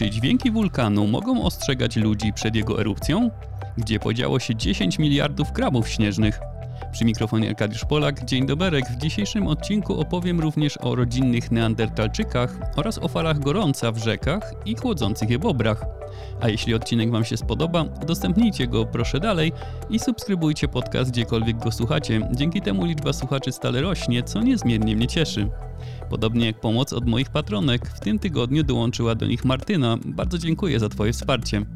[0.00, 3.30] Czy dźwięki wulkanu mogą ostrzegać ludzi przed jego erupcją?
[3.78, 6.40] Gdzie podziało się 10 miliardów krabów śnieżnych?
[6.92, 8.84] Przy mikrofonie Arkadiusz Polak, dzień doberek.
[8.84, 14.76] W dzisiejszym odcinku opowiem również o rodzinnych neandertalczykach oraz o falach gorąca w rzekach i
[14.76, 15.84] chłodzących je bobrach.
[16.40, 19.52] A jeśli odcinek Wam się spodoba, udostępnijcie go proszę dalej
[19.90, 22.28] i subskrybujcie podcast gdziekolwiek go słuchacie.
[22.32, 25.48] Dzięki temu liczba słuchaczy stale rośnie, co niezmiernie mnie cieszy.
[26.10, 29.98] Podobnie jak pomoc od moich patronek, w tym tygodniu dołączyła do nich Martyna.
[30.04, 31.66] Bardzo dziękuję za Twoje wsparcie.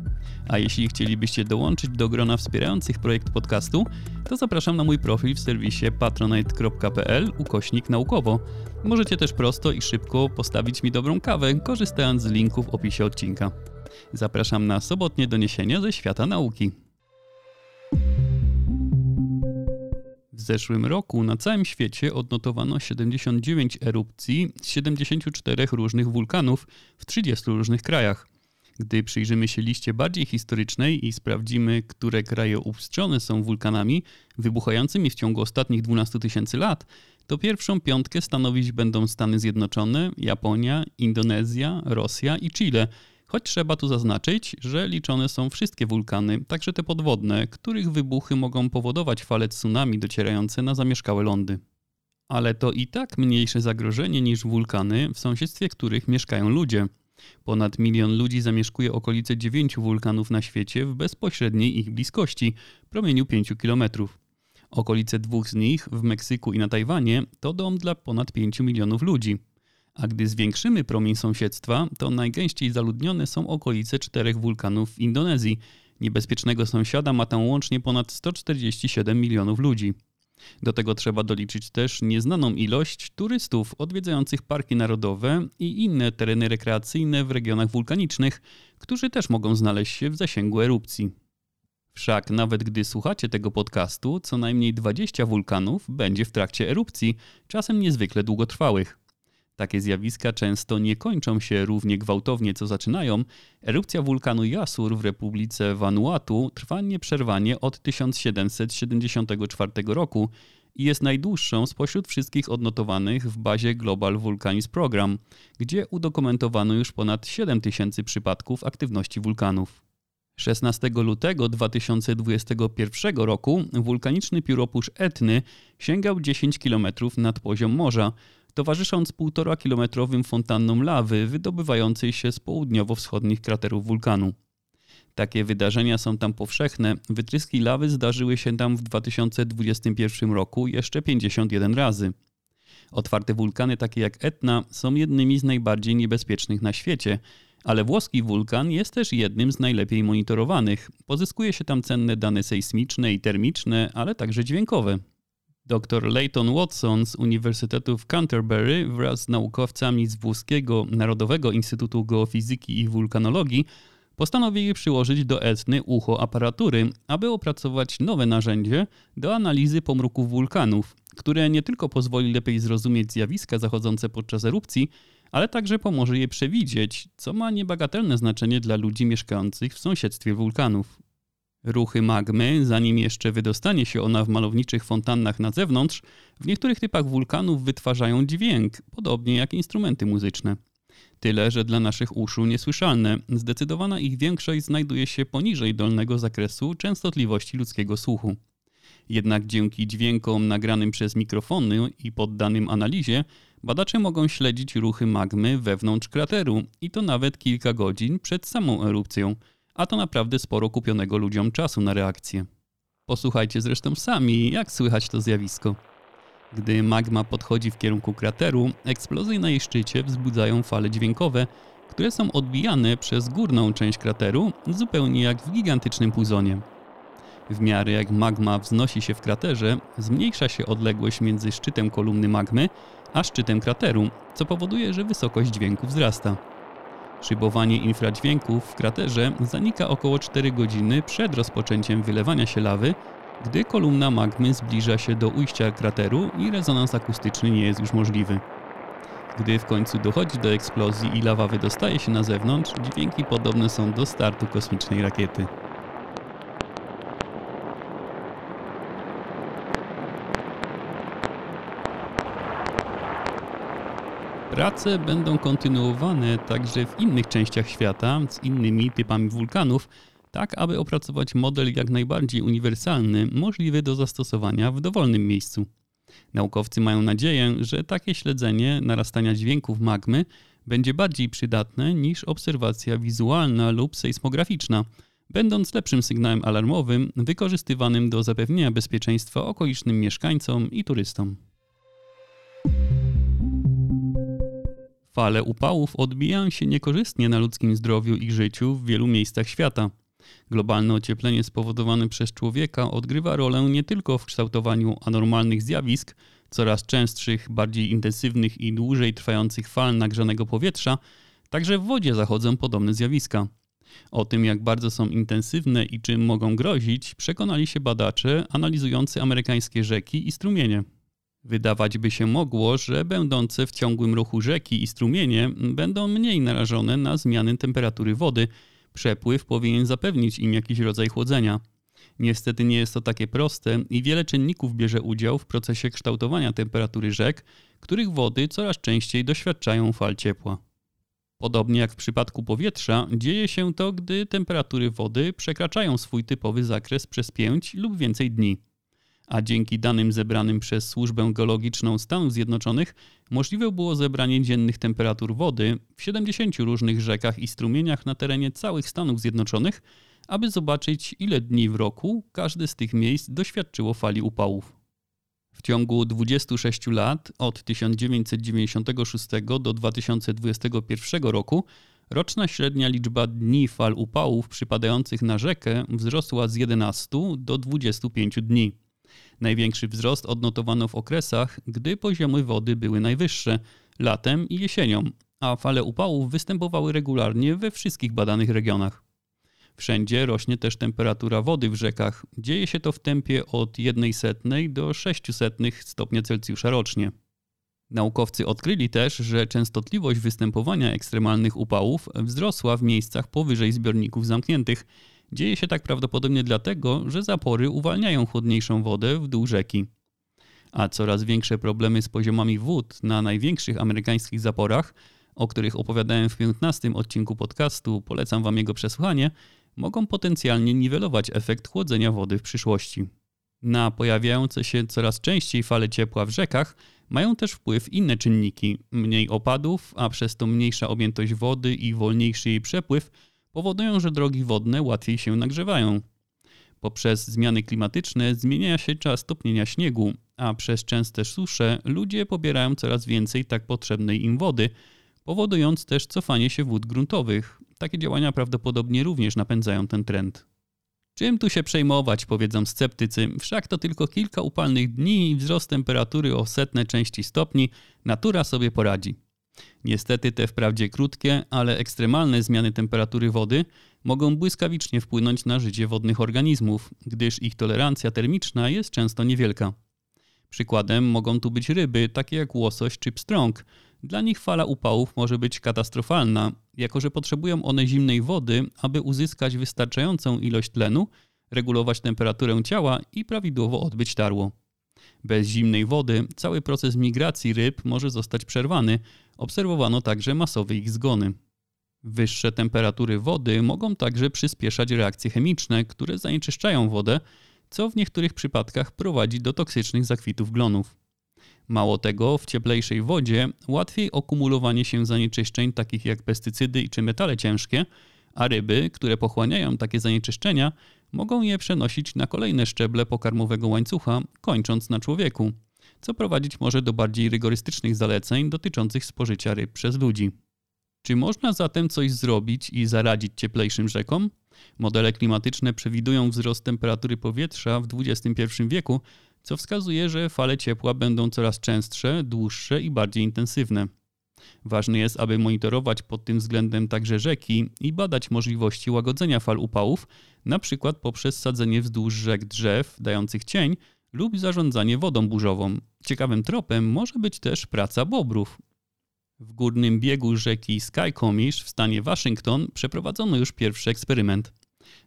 [0.49, 3.87] A jeśli chcielibyście dołączyć do grona wspierających projekt podcastu,
[4.29, 8.41] to zapraszam na mój profil w serwisie patronite.pl ukośnik naukowo.
[8.85, 13.51] Możecie też prosto i szybko postawić mi dobrą kawę, korzystając z linku w opisie odcinka.
[14.13, 16.84] Zapraszam na sobotnie doniesienia ze świata nauki.
[20.37, 26.67] W zeszłym roku na całym świecie odnotowano 79 erupcji z 74 różnych wulkanów
[26.99, 28.29] w 30 różnych krajach.
[28.79, 34.03] Gdy przyjrzymy się liście bardziej historycznej i sprawdzimy, które kraje upstrzone są wulkanami
[34.39, 36.87] wybuchającymi w ciągu ostatnich 12 tysięcy lat,
[37.27, 42.89] to pierwszą piątkę stanowić będą Stany Zjednoczone, Japonia, Indonezja, Rosja i Chile.
[43.35, 48.71] Choć trzeba tu zaznaczyć, że liczone są wszystkie wulkany, także te podwodne, których wybuchy mogą
[48.71, 51.59] powodować fale tsunami docierające na zamieszkałe lądy.
[52.29, 56.87] Ale to i tak mniejsze zagrożenie niż wulkany, w sąsiedztwie których mieszkają ludzie.
[57.45, 62.55] Ponad milion ludzi zamieszkuje okolice dziewięciu wulkanów na świecie w bezpośredniej ich bliskości,
[62.91, 64.19] promieniu 5 kilometrów.
[64.71, 69.03] Okolice dwóch z nich, w Meksyku i na Tajwanie, to dom dla ponad 5 milionów
[69.03, 69.39] ludzi.
[69.95, 75.59] A gdy zwiększymy promień sąsiedztwa, to najgęściej zaludnione są okolice czterech wulkanów w Indonezji.
[76.01, 79.95] Niebezpiecznego sąsiada ma tam łącznie ponad 147 milionów ludzi.
[80.63, 87.25] Do tego trzeba doliczyć też nieznaną ilość turystów odwiedzających parki narodowe i inne tereny rekreacyjne
[87.25, 88.43] w regionach wulkanicznych,
[88.79, 91.11] którzy też mogą znaleźć się w zasięgu erupcji.
[91.95, 97.17] Wszak nawet gdy słuchacie tego podcastu, co najmniej 20 wulkanów będzie w trakcie erupcji,
[97.49, 99.04] czasem niezwykle długotrwałych.
[99.57, 103.25] Takie zjawiska często nie kończą się równie gwałtownie, co zaczynają.
[103.63, 110.29] Erupcja wulkanu Jasur w Republice Vanuatu trwa nieprzerwanie od 1774 roku
[110.75, 115.19] i jest najdłuższą spośród wszystkich odnotowanych w bazie Global Volcanoes Program,
[115.59, 119.83] gdzie udokumentowano już ponad 7000 przypadków aktywności wulkanów.
[120.37, 125.43] 16 lutego 2021 roku wulkaniczny pióropusz Etny
[125.79, 128.13] sięgał 10 km nad poziom morza,
[128.55, 134.33] towarzysząc 1,5-kilometrowym fontannom lawy wydobywającej się z południowo-wschodnich kraterów wulkanu.
[135.15, 136.95] Takie wydarzenia są tam powszechne.
[137.09, 142.13] Wytryski lawy zdarzyły się tam w 2021 roku jeszcze 51 razy.
[142.91, 147.19] Otwarte wulkany takie jak Etna są jednymi z najbardziej niebezpiecznych na świecie,
[147.65, 150.91] ale włoski wulkan jest też jednym z najlepiej monitorowanych.
[151.07, 154.99] Pozyskuje się tam cenne dane sejsmiczne i termiczne, ale także dźwiękowe.
[155.67, 162.81] Dr Leighton Watson z Uniwersytetu w Canterbury wraz z naukowcami z włoskiego Narodowego Instytutu Geofizyki
[162.81, 163.67] i Wulkanologii
[164.17, 168.87] postanowili przyłożyć do Etny ucho aparatury, aby opracować nowe narzędzie
[169.17, 174.89] do analizy pomruków wulkanów, które nie tylko pozwoli lepiej zrozumieć zjawiska zachodzące podczas erupcji,
[175.33, 181.04] ale także pomoże je przewidzieć, co ma niebagatelne znaczenie dla ludzi mieszkających w sąsiedztwie wulkanów.
[181.65, 186.03] Ruchy magmy, zanim jeszcze wydostanie się ona w malowniczych fontannach na zewnątrz,
[186.41, 190.57] w niektórych typach wulkanów wytwarzają dźwięk, podobnie jak instrumenty muzyczne.
[191.21, 193.19] Tyle, że dla naszych uszu niesłyszalne.
[193.29, 198.37] Zdecydowana ich większość znajduje się poniżej dolnego zakresu częstotliwości ludzkiego słuchu.
[199.09, 203.25] Jednak dzięki dźwiękom nagranym przez mikrofony i poddanym analizie,
[203.63, 209.35] badacze mogą śledzić ruchy magmy wewnątrz krateru i to nawet kilka godzin przed samą erupcją–
[209.75, 212.45] a to naprawdę sporo kupionego ludziom czasu na reakcję.
[213.07, 215.75] Posłuchajcie zresztą sami, jak słychać to zjawisko.
[216.53, 221.47] Gdy magma podchodzi w kierunku krateru, eksplozje na jej szczycie wzbudzają fale dźwiękowe,
[221.91, 226.61] które są odbijane przez górną część krateru, zupełnie jak w gigantycznym puzonie.
[227.51, 232.69] W miarę jak magma wznosi się w kraterze, zmniejsza się odległość między szczytem kolumny magmy
[233.15, 236.54] a szczytem krateru, co powoduje, że wysokość dźwięku wzrasta.
[237.25, 242.95] Szybowanie infradźwięków w kraterze zanika około 4 godziny przed rozpoczęciem wylewania się lawy,
[243.45, 248.41] gdy kolumna magmy zbliża się do ujścia krateru i rezonans akustyczny nie jest już możliwy.
[249.39, 253.93] Gdy w końcu dochodzi do eksplozji i lawa wydostaje się na zewnątrz, dźwięki podobne są
[253.93, 255.47] do startu kosmicznej rakiety.
[264.55, 269.89] Prace będą kontynuowane także w innych częściach świata z innymi typami wulkanów,
[270.31, 275.67] tak aby opracować model jak najbardziej uniwersalny, możliwy do zastosowania w dowolnym miejscu.
[276.35, 280.25] Naukowcy mają nadzieję, że takie śledzenie narastania dźwięków magmy
[280.67, 284.85] będzie bardziej przydatne niż obserwacja wizualna lub sejsmograficzna,
[285.31, 291.37] będąc lepszym sygnałem alarmowym wykorzystywanym do zapewnienia bezpieczeństwa okolicznym mieszkańcom i turystom.
[295.15, 299.91] Fale upałów odbijają się niekorzystnie na ludzkim zdrowiu i życiu w wielu miejscach świata.
[300.51, 306.17] Globalne ocieplenie spowodowane przez człowieka odgrywa rolę nie tylko w kształtowaniu anormalnych zjawisk,
[306.51, 310.99] coraz częstszych, bardziej intensywnych i dłużej trwających fal nagrzanego powietrza,
[311.51, 313.49] także w wodzie zachodzą podobne zjawiska.
[314.11, 319.85] O tym, jak bardzo są intensywne i czym mogą grozić, przekonali się badacze analizujący amerykańskie
[319.85, 320.85] rzeki i strumienie.
[321.45, 326.97] Wydawać by się mogło, że będące w ciągłym ruchu rzeki i strumienie będą mniej narażone
[326.97, 328.49] na zmiany temperatury wody.
[328.95, 331.61] Przepływ powinien zapewnić im jakiś rodzaj chłodzenia.
[332.19, 337.13] Niestety nie jest to takie proste i wiele czynników bierze udział w procesie kształtowania temperatury
[337.13, 337.45] rzek,
[337.81, 340.59] których wody coraz częściej doświadczają fal ciepła.
[341.39, 347.07] Podobnie jak w przypadku powietrza, dzieje się to, gdy temperatury wody przekraczają swój typowy zakres
[347.07, 348.59] przez 5 lub więcej dni.
[349.27, 352.95] A dzięki danym zebranym przez Służbę Geologiczną Stanów Zjednoczonych
[353.31, 358.89] możliwe było zebranie dziennych temperatur wody w 70 różnych rzekach i strumieniach na terenie całych
[358.89, 359.83] Stanów Zjednoczonych,
[360.29, 364.73] aby zobaczyć, ile dni w roku każde z tych miejsc doświadczyło fali upałów.
[365.55, 369.29] W ciągu 26 lat, od 1996
[369.61, 371.65] do 2021 roku,
[372.11, 378.84] roczna średnia liczba dni fal upałów przypadających na rzekę wzrosła z 11 do 25 dni.
[379.41, 383.59] Największy wzrost odnotowano w okresach, gdy poziomy wody były najwyższe,
[383.99, 385.03] latem i jesienią,
[385.41, 389.03] a fale upałów występowały regularnie we wszystkich badanych regionach.
[389.77, 392.27] Wszędzie rośnie też temperatura wody w rzekach.
[392.39, 397.13] Dzieje się to w tempie od 1,1 do 600 stopnia Celsjusza rocznie.
[397.91, 404.87] Naukowcy odkryli też, że częstotliwość występowania ekstremalnych upałów wzrosła w miejscach powyżej zbiorników zamkniętych.
[405.33, 409.87] Dzieje się tak prawdopodobnie dlatego, że zapory uwalniają chłodniejszą wodę w dół rzeki.
[410.73, 414.95] A coraz większe problemy z poziomami wód na największych amerykańskich zaporach,
[415.35, 419.31] o których opowiadałem w 15 odcinku podcastu, polecam Wam jego przesłuchanie,
[419.77, 423.07] mogą potencjalnie niwelować efekt chłodzenia wody w przyszłości.
[423.63, 426.77] Na pojawiające się coraz częściej fale ciepła w rzekach
[427.09, 428.79] mają też wpływ inne czynniki.
[428.91, 433.11] Mniej opadów, a przez to mniejsza objętość wody i wolniejszy jej przepływ
[433.55, 436.01] powodują, że drogi wodne łatwiej się nagrzewają.
[436.81, 443.07] Poprzez zmiany klimatyczne zmienia się czas topnienia śniegu, a przez częste susze ludzie pobierają coraz
[443.07, 444.71] więcej tak potrzebnej im wody,
[445.25, 447.61] powodując też cofanie się wód gruntowych.
[447.79, 450.47] Takie działania prawdopodobnie również napędzają ten trend.
[451.15, 456.37] Czym tu się przejmować, powiedzą sceptycy, wszak to tylko kilka upalnych dni i wzrost temperatury
[456.37, 457.71] o setne części stopni,
[458.05, 459.24] natura sobie poradzi.
[459.85, 463.65] Niestety te wprawdzie krótkie, ale ekstremalne zmiany temperatury wody
[464.05, 469.73] mogą błyskawicznie wpłynąć na życie wodnych organizmów, gdyż ich tolerancja termiczna jest często niewielka.
[470.51, 473.65] Przykładem mogą tu być ryby, takie jak łosoś czy pstrąg,
[474.03, 479.57] dla nich fala upałów może być katastrofalna, jako że potrzebują one zimnej wody, aby uzyskać
[479.57, 481.09] wystarczającą ilość tlenu,
[481.51, 484.64] regulować temperaturę ciała i prawidłowo odbyć tarło.
[485.25, 488.99] Bez zimnej wody cały proces migracji ryb może zostać przerwany.
[489.39, 491.33] Obserwowano także masowe ich zgony.
[492.03, 497.21] Wyższe temperatury wody mogą także przyspieszać reakcje chemiczne, które zanieczyszczają wodę,
[497.71, 500.97] co w niektórych przypadkach prowadzi do toksycznych zakwitów glonów.
[501.69, 507.87] Mało tego, w cieplejszej wodzie łatwiej okumulowanie się zanieczyszczeń takich jak pestycydy czy metale ciężkie,
[508.35, 510.73] a ryby, które pochłaniają takie zanieczyszczenia,
[511.15, 515.53] mogą je przenosić na kolejne szczeble pokarmowego łańcucha, kończąc na człowieku,
[516.01, 520.31] co prowadzić może do bardziej rygorystycznych zaleceń dotyczących spożycia ryb przez ludzi.
[521.03, 524.31] Czy można zatem coś zrobić i zaradzić cieplejszym rzekom?
[524.79, 529.01] Modele klimatyczne przewidują wzrost temperatury powietrza w XXI wieku,
[529.43, 533.87] co wskazuje, że fale ciepła będą coraz częstsze, dłuższe i bardziej intensywne.
[534.65, 540.07] Ważne jest, aby monitorować pod tym względem także rzeki i badać możliwości łagodzenia fal upałów,
[540.47, 540.93] np.
[540.93, 543.77] poprzez sadzenie wzdłuż rzek drzew dających cień
[544.13, 545.79] lub zarządzanie wodą burzową.
[546.07, 548.59] Ciekawym tropem może być też praca bobrów.
[549.41, 554.53] W górnym biegu rzeki Skycomish w stanie Waszyngton przeprowadzono już pierwszy eksperyment.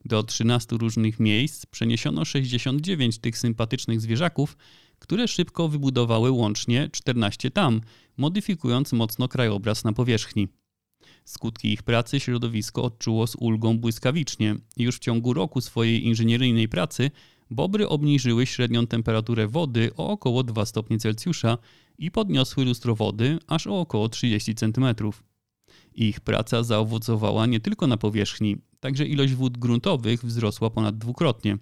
[0.05, 4.57] Do 13 różnych miejsc przeniesiono 69 tych sympatycznych zwierzaków,
[4.99, 7.81] które szybko wybudowały łącznie 14 tam,
[8.17, 10.47] modyfikując mocno krajobraz na powierzchni.
[11.25, 14.55] Skutki ich pracy środowisko odczuło z ulgą błyskawicznie.
[14.77, 17.11] Już w ciągu roku swojej inżynieryjnej pracy
[17.51, 21.57] bobry obniżyły średnią temperaturę wody o około 2 stopnie Celsjusza
[21.97, 24.85] i podniosły lustro wody aż o około 30 cm.
[25.93, 31.57] Ich praca zaowocowała nie tylko na powierzchni, także ilość wód gruntowych wzrosła ponad dwukrotnie.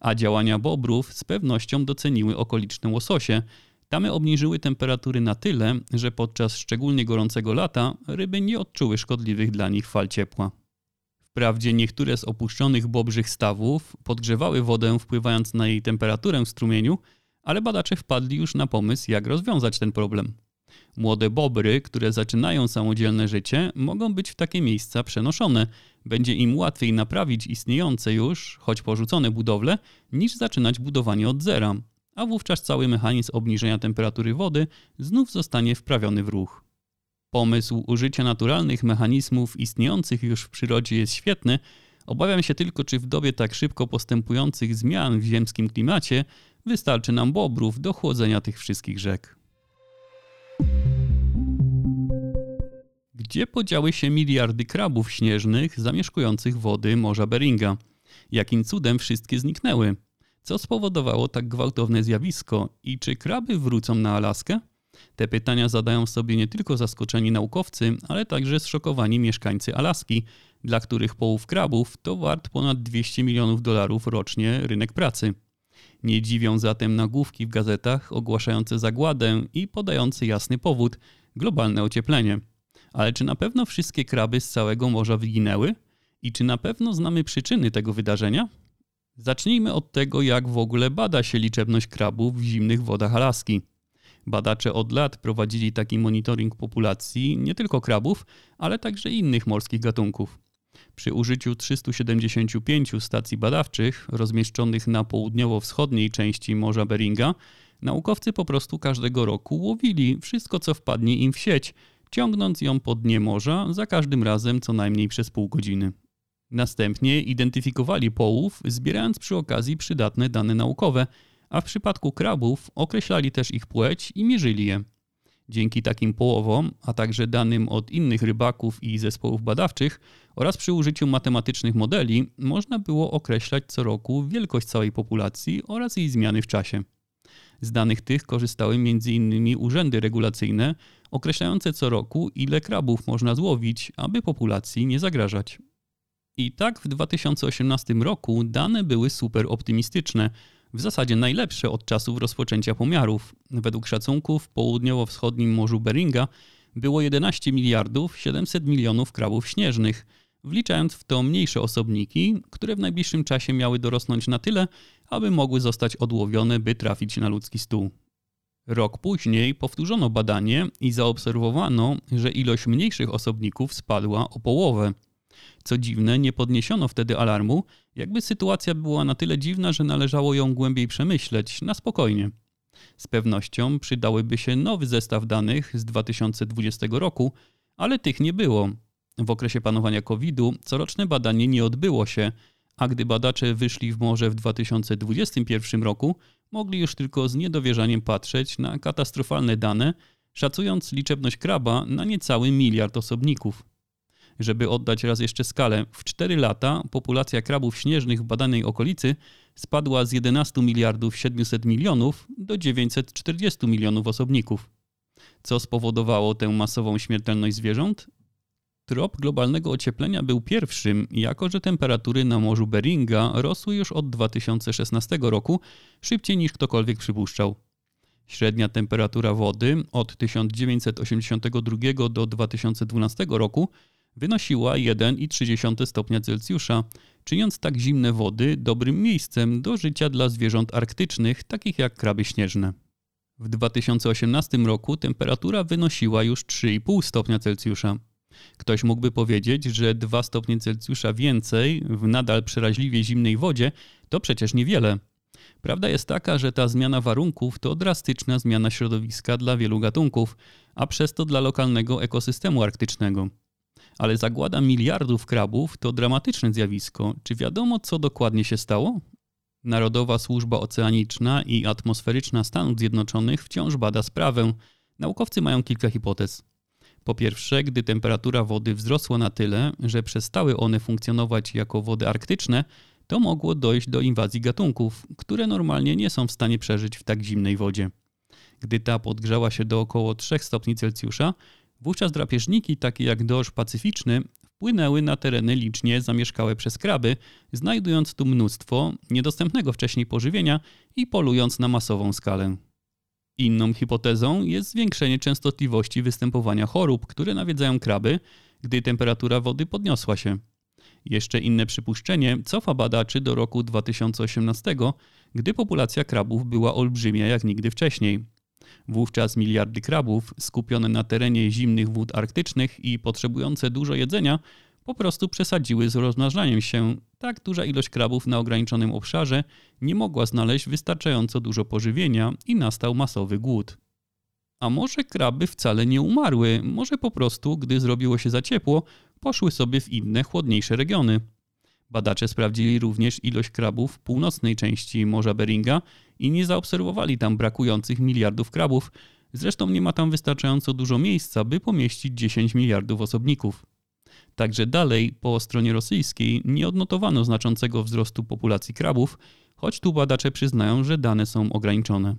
[0.00, 3.42] A działania bobrów z pewnością doceniły okoliczne łososie.
[3.88, 9.68] Tamy obniżyły temperatury na tyle, że podczas szczególnie gorącego lata ryby nie odczuły szkodliwych dla
[9.68, 10.50] nich fal ciepła.
[11.20, 16.98] Wprawdzie niektóre z opuszczonych bobrzych stawów podgrzewały wodę wpływając na jej temperaturę w strumieniu,
[17.42, 20.32] ale badacze wpadli już na pomysł, jak rozwiązać ten problem.
[20.96, 25.66] Młode bobry, które zaczynają samodzielne życie, mogą być w takie miejsca przenoszone.
[26.06, 29.78] Będzie im łatwiej naprawić istniejące już, choć porzucone budowle,
[30.12, 31.74] niż zaczynać budowanie od zera,
[32.14, 34.66] a wówczas cały mechanizm obniżenia temperatury wody
[34.98, 36.64] znów zostanie wprawiony w ruch.
[37.30, 41.58] Pomysł użycia naturalnych mechanizmów istniejących już w przyrodzie jest świetny,
[42.06, 46.24] obawiam się tylko, czy w dobie tak szybko postępujących zmian w ziemskim klimacie
[46.66, 49.37] wystarczy nam bobrów do chłodzenia tych wszystkich rzek.
[53.28, 57.76] Gdzie podziały się miliardy krabów śnieżnych zamieszkujących wody Morza Beringa?
[58.32, 59.96] Jakim cudem wszystkie zniknęły?
[60.42, 64.60] Co spowodowało tak gwałtowne zjawisko i czy kraby wrócą na Alaskę?
[65.16, 70.24] Te pytania zadają sobie nie tylko zaskoczeni naukowcy, ale także zszokowani mieszkańcy Alaski,
[70.64, 75.34] dla których połów krabów to wart ponad 200 milionów dolarów rocznie rynek pracy.
[76.02, 80.98] Nie dziwią zatem nagłówki w gazetach ogłaszające zagładę i podające jasny powód
[81.36, 82.40] globalne ocieplenie.
[82.92, 85.74] Ale czy na pewno wszystkie kraby z całego morza wyginęły?
[86.22, 88.48] I czy na pewno znamy przyczyny tego wydarzenia?
[89.16, 93.62] Zacznijmy od tego, jak w ogóle bada się liczebność krabów w zimnych wodach Alaski.
[94.26, 98.26] Badacze od lat prowadzili taki monitoring populacji nie tylko krabów,
[98.58, 100.38] ale także innych morskich gatunków.
[100.94, 107.34] Przy użyciu 375 stacji badawczych rozmieszczonych na południowo-wschodniej części Morza Beringa,
[107.82, 111.74] naukowcy po prostu każdego roku łowili wszystko, co wpadnie im w sieć,
[112.10, 115.92] ciągnąc ją po dnie morza za każdym razem co najmniej przez pół godziny.
[116.50, 121.06] Następnie identyfikowali połów, zbierając przy okazji przydatne dane naukowe,
[121.50, 124.84] a w przypadku krabów określali też ich płeć i mierzyli je.
[125.48, 130.00] Dzięki takim połowom, a także danym od innych rybaków i zespołów badawczych
[130.36, 136.08] oraz przy użyciu matematycznych modeli, można było określać co roku wielkość całej populacji oraz jej
[136.08, 136.82] zmiany w czasie.
[137.60, 139.56] Z danych tych korzystały m.in.
[139.56, 140.74] urzędy regulacyjne,
[141.10, 145.58] określające co roku, ile krabów można złowić, aby populacji nie zagrażać.
[146.36, 150.30] I tak w 2018 roku dane były super optymistyczne,
[150.74, 153.34] w zasadzie najlepsze od czasów rozpoczęcia pomiarów.
[153.50, 156.28] Według szacunków w południowo-wschodnim Morzu Beringa
[156.76, 160.06] było 11 miliardów 700 milionów krabów śnieżnych,
[160.44, 164.68] wliczając w to mniejsze osobniki, które w najbliższym czasie miały dorosnąć na tyle,
[165.10, 167.90] aby mogły zostać odłowione, by trafić na ludzki stół.
[168.66, 174.92] Rok później powtórzono badanie i zaobserwowano, że ilość mniejszych osobników spadła o połowę.
[175.64, 177.64] Co dziwne, nie podniesiono wtedy alarmu,
[177.96, 182.30] jakby sytuacja była na tyle dziwna, że należało ją głębiej przemyśleć, na spokojnie.
[182.96, 187.32] Z pewnością przydałyby się nowy zestaw danych z 2020 roku,
[187.76, 188.68] ale tych nie było.
[189.18, 192.32] W okresie panowania COVID-u coroczne badanie nie odbyło się,
[192.78, 196.16] a gdy badacze wyszli w morze w 2021 roku,
[196.52, 199.94] mogli już tylko z niedowierzaniem patrzeć na katastrofalne dane,
[200.32, 203.64] szacując liczebność kraba na niecały miliard osobników.
[204.38, 209.16] Żeby oddać raz jeszcze skalę, w 4 lata populacja krabów śnieżnych w badanej okolicy
[209.54, 214.70] spadła z 11 miliardów 700 milionów do 940 milionów osobników.
[215.42, 218.06] Co spowodowało tę masową śmiertelność zwierząt?
[218.88, 225.18] Trop globalnego ocieplenia był pierwszym, jako że temperatury na Morzu Beringa rosły już od 2016
[225.20, 225.60] roku
[226.00, 227.54] szybciej niż ktokolwiek przypuszczał.
[228.26, 233.68] Średnia temperatura wody od 1982 do 2012 roku
[234.16, 236.84] wynosiła 1,3 stopnia Celsjusza,
[237.24, 242.72] czyniąc tak zimne wody dobrym miejscem do życia dla zwierząt arktycznych, takich jak kraby śnieżne.
[243.38, 247.98] W 2018 roku temperatura wynosiła już 3,5 stopnia Celsjusza.
[248.56, 253.72] Ktoś mógłby powiedzieć, że 2 stopnie Celsjusza więcej w nadal przeraźliwie zimnej wodzie
[254.08, 254.98] to przecież niewiele.
[255.60, 260.36] Prawda jest taka, że ta zmiana warunków to drastyczna zmiana środowiska dla wielu gatunków,
[260.74, 263.28] a przez to dla lokalnego ekosystemu arktycznego
[263.98, 267.14] ale zagłada miliardów krabów to dramatyczne zjawisko.
[267.22, 269.00] Czy wiadomo, co dokładnie się stało?
[269.64, 274.52] Narodowa Służba Oceaniczna i Atmosferyczna Stanów Zjednoczonych wciąż bada sprawę.
[274.98, 276.42] Naukowcy mają kilka hipotez.
[277.08, 282.64] Po pierwsze, gdy temperatura wody wzrosła na tyle, że przestały one funkcjonować jako wody arktyczne,
[283.06, 287.22] to mogło dojść do inwazji gatunków, które normalnie nie są w stanie przeżyć w tak
[287.22, 287.90] zimnej wodzie.
[288.60, 291.34] Gdy ta podgrzała się do około 3 stopni Celsjusza,
[291.80, 297.16] wówczas drapieżniki takie jak dorsz pacyficzny wpłynęły na tereny licznie zamieszkałe przez kraby,
[297.52, 300.60] znajdując tu mnóstwo niedostępnego wcześniej pożywienia
[300.96, 302.56] i polując na masową skalę.
[303.38, 308.20] Inną hipotezą jest zwiększenie częstotliwości występowania chorób, które nawiedzają kraby,
[308.62, 310.38] gdy temperatura wody podniosła się.
[311.04, 314.76] Jeszcze inne przypuszczenie cofa badaczy do roku 2018,
[315.34, 318.24] gdy populacja krabów była olbrzymia jak nigdy wcześniej.
[318.88, 324.38] Wówczas miliardy krabów, skupione na terenie zimnych wód arktycznych i potrzebujące dużo jedzenia,
[324.88, 326.96] po prostu przesadziły z rozmnażaniem się.
[327.18, 329.44] Tak duża ilość krabów na ograniczonym obszarze
[329.80, 333.78] nie mogła znaleźć wystarczająco dużo pożywienia i nastał masowy głód.
[334.60, 338.82] A może kraby wcale nie umarły, może po prostu, gdy zrobiło się za ciepło,
[339.20, 341.20] poszły sobie w inne, chłodniejsze regiony.
[341.90, 345.82] Badacze sprawdzili również ilość krabów w północnej części Morza Beringa
[346.18, 348.92] i nie zaobserwowali tam brakujących miliardów krabów.
[349.32, 353.66] Zresztą nie ma tam wystarczająco dużo miejsca, by pomieścić 10 miliardów osobników.
[354.34, 359.18] Także dalej, po stronie rosyjskiej, nie odnotowano znaczącego wzrostu populacji krabów,
[359.56, 362.16] choć tu badacze przyznają, że dane są ograniczone.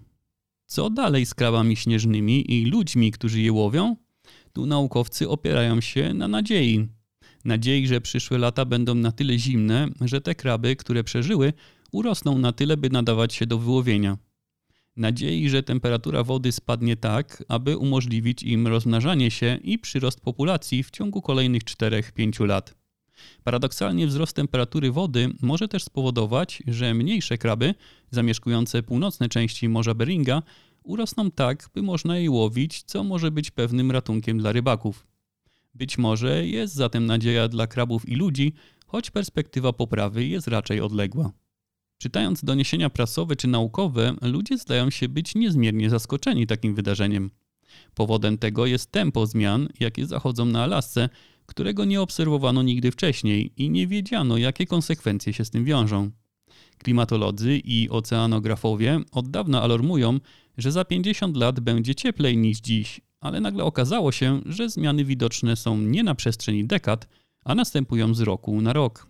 [0.66, 3.96] Co dalej z krabami śnieżnymi i ludźmi, którzy je łowią?
[4.54, 6.88] Tu naukowcy opierają się na nadziei.
[7.46, 11.54] Nadziei, że przyszłe lata będą na tyle zimne, że te kraby, które przeżyły,
[11.92, 14.18] urosną na tyle, by nadawać się do wyłowienia.
[15.00, 20.92] Nadziei, że temperatura wody spadnie tak, aby umożliwić im rozmnażanie się i przyrost populacji w
[20.92, 22.76] ciągu kolejnych 4-5 lat.
[23.44, 27.76] Paradoksalnie wzrost temperatury wody może też spowodować, że mniejsze kraby,
[28.12, 30.44] zamieszkujące północne części Morza Beringa,
[30.84, 35.08] urosną tak, by można je łowić, co może być pewnym ratunkiem dla rybaków.
[35.74, 38.54] Być może jest zatem nadzieja dla krabów i ludzi,
[38.86, 41.32] choć perspektywa poprawy jest raczej odległa.
[42.02, 47.32] Czytając doniesienia prasowe czy naukowe, ludzie zdają się być niezmiernie zaskoczeni takim wydarzeniem.
[47.94, 51.10] Powodem tego jest tempo zmian, jakie zachodzą na Alasce,
[51.46, 56.12] którego nie obserwowano nigdy wcześniej i nie wiedziano, jakie konsekwencje się z tym wiążą.
[56.78, 60.20] Klimatolodzy i oceanografowie od dawna alarmują,
[60.58, 65.56] że za 50 lat będzie cieplej niż dziś, ale nagle okazało się, że zmiany widoczne
[65.56, 67.08] są nie na przestrzeni dekad,
[67.46, 69.09] a następują z roku na rok.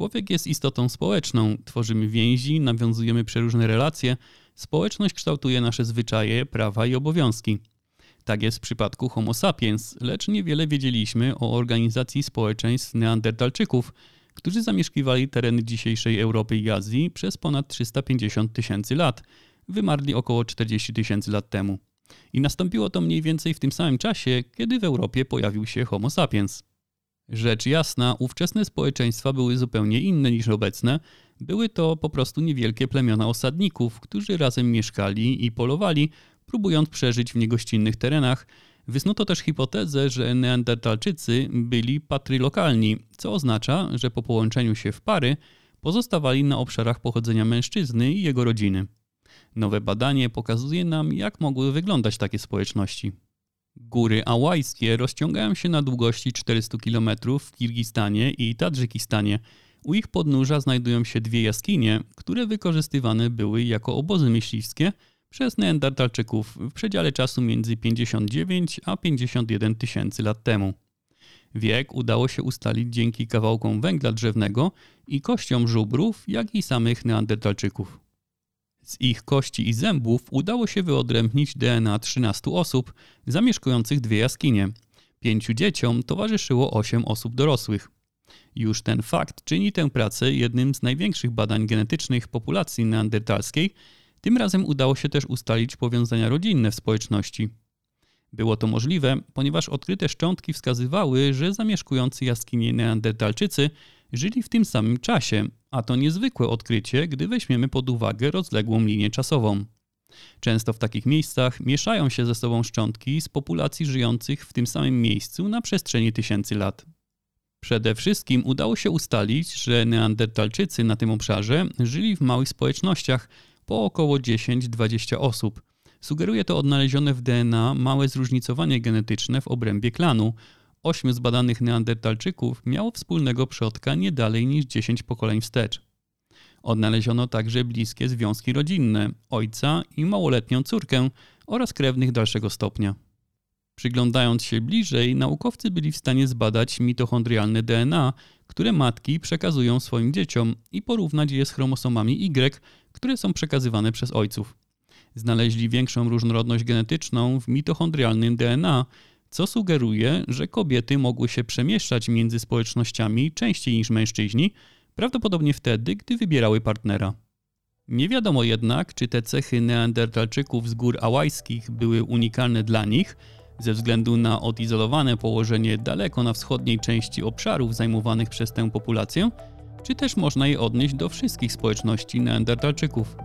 [0.00, 4.16] Człowiek jest istotą społeczną, tworzymy więzi, nawiązujemy przeróżne relacje.
[4.54, 7.58] Społeczność kształtuje nasze zwyczaje, prawa i obowiązki.
[8.24, 13.92] Tak jest w przypadku Homo sapiens, lecz niewiele wiedzieliśmy o organizacji społeczeństw neandertalczyków,
[14.34, 19.22] którzy zamieszkiwali tereny dzisiejszej Europy i Azji przez ponad 350 tysięcy lat.
[19.68, 21.78] Wymarli około 40 tysięcy lat temu.
[22.32, 26.10] I nastąpiło to mniej więcej w tym samym czasie, kiedy w Europie pojawił się Homo
[26.10, 26.69] sapiens.
[27.30, 31.00] Rzecz jasna, ówczesne społeczeństwa były zupełnie inne niż obecne.
[31.40, 36.10] Były to po prostu niewielkie plemiona osadników, którzy razem mieszkali i polowali,
[36.46, 38.46] próbując przeżyć w niegościnnych terenach.
[38.88, 45.36] Wysnuto też hipotezę, że neandertalczycy byli patrylokalni, co oznacza, że po połączeniu się w pary
[45.80, 48.86] pozostawali na obszarach pochodzenia mężczyzny i jego rodziny.
[49.56, 53.12] Nowe badanie pokazuje nam, jak mogły wyglądać takie społeczności.
[53.88, 59.38] Góry Ałajskie rozciągają się na długości 400 km w Kirgistanie i Tadżykistanie.
[59.84, 64.92] U ich podnóża znajdują się dwie jaskinie, które wykorzystywane były jako obozy myśliwskie
[65.30, 70.74] przez Neandertalczyków w przedziale czasu między 59 a 51 tysięcy lat temu.
[71.54, 74.72] Wiek udało się ustalić dzięki kawałkom węgla drzewnego
[75.06, 78.09] i kościom żubrów, jak i samych Neandertalczyków.
[78.82, 82.94] Z ich kości i zębów udało się wyodrębnić DNA 13 osób
[83.26, 84.68] zamieszkujących dwie jaskinie.
[85.20, 87.88] Pięciu dzieciom towarzyszyło 8 osób dorosłych.
[88.56, 93.74] Już ten fakt czyni tę pracę jednym z największych badań genetycznych populacji neandertalskiej.
[94.20, 97.48] Tym razem udało się też ustalić powiązania rodzinne w społeczności.
[98.32, 103.70] Było to możliwe, ponieważ odkryte szczątki wskazywały, że zamieszkujący jaskinie neandertalczycy
[104.12, 109.10] żyli w tym samym czasie, a to niezwykłe odkrycie, gdy weźmiemy pod uwagę rozległą linię
[109.10, 109.64] czasową.
[110.40, 115.02] Często w takich miejscach mieszają się ze sobą szczątki z populacji żyjących w tym samym
[115.02, 116.86] miejscu na przestrzeni tysięcy lat.
[117.60, 123.28] Przede wszystkim udało się ustalić, że Neandertalczycy na tym obszarze żyli w małych społecznościach
[123.66, 125.62] po około 10-20 osób.
[126.00, 130.34] Sugeruje to odnalezione w DNA małe zróżnicowanie genetyczne w obrębie klanu,
[130.82, 135.82] ośmiu zbadanych neandertalczyków miało wspólnego przodka nie dalej niż 10 pokoleń wstecz.
[136.62, 141.10] Odnaleziono także bliskie związki rodzinne, ojca i małoletnią córkę
[141.46, 142.94] oraz krewnych dalszego stopnia.
[143.74, 148.12] Przyglądając się bliżej, naukowcy byli w stanie zbadać mitochondrialne DNA,
[148.46, 152.60] które matki przekazują swoim dzieciom i porównać je z chromosomami Y,
[152.92, 154.56] które są przekazywane przez ojców.
[155.14, 158.86] Znaleźli większą różnorodność genetyczną w mitochondrialnym DNA,
[159.30, 164.52] co sugeruje, że kobiety mogły się przemieszczać między społecznościami częściej niż mężczyźni,
[164.94, 167.14] prawdopodobnie wtedy, gdy wybierały partnera.
[167.88, 173.16] Nie wiadomo jednak, czy te cechy neandertalczyków z gór ałajskich były unikalne dla nich,
[173.58, 179.30] ze względu na odizolowane położenie daleko na wschodniej części obszarów zajmowanych przez tę populację,
[179.82, 183.16] czy też można je odnieść do wszystkich społeczności neandertalczyków.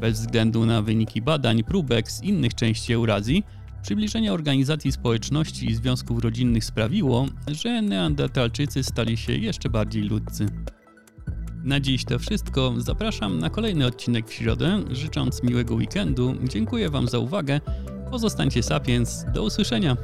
[0.00, 3.44] Bez względu na wyniki badań próbek z innych części Eurazji,
[3.82, 10.46] przybliżenie organizacji społeczności i związków rodzinnych sprawiło, że neandertalczycy stali się jeszcze bardziej ludcy.
[11.64, 12.74] Na dziś to wszystko.
[12.76, 14.82] Zapraszam na kolejny odcinek w środę.
[14.90, 17.60] Życząc miłego weekendu, dziękuję Wam za uwagę.
[18.10, 19.24] Pozostańcie sapiens.
[19.34, 19.96] Do usłyszenia.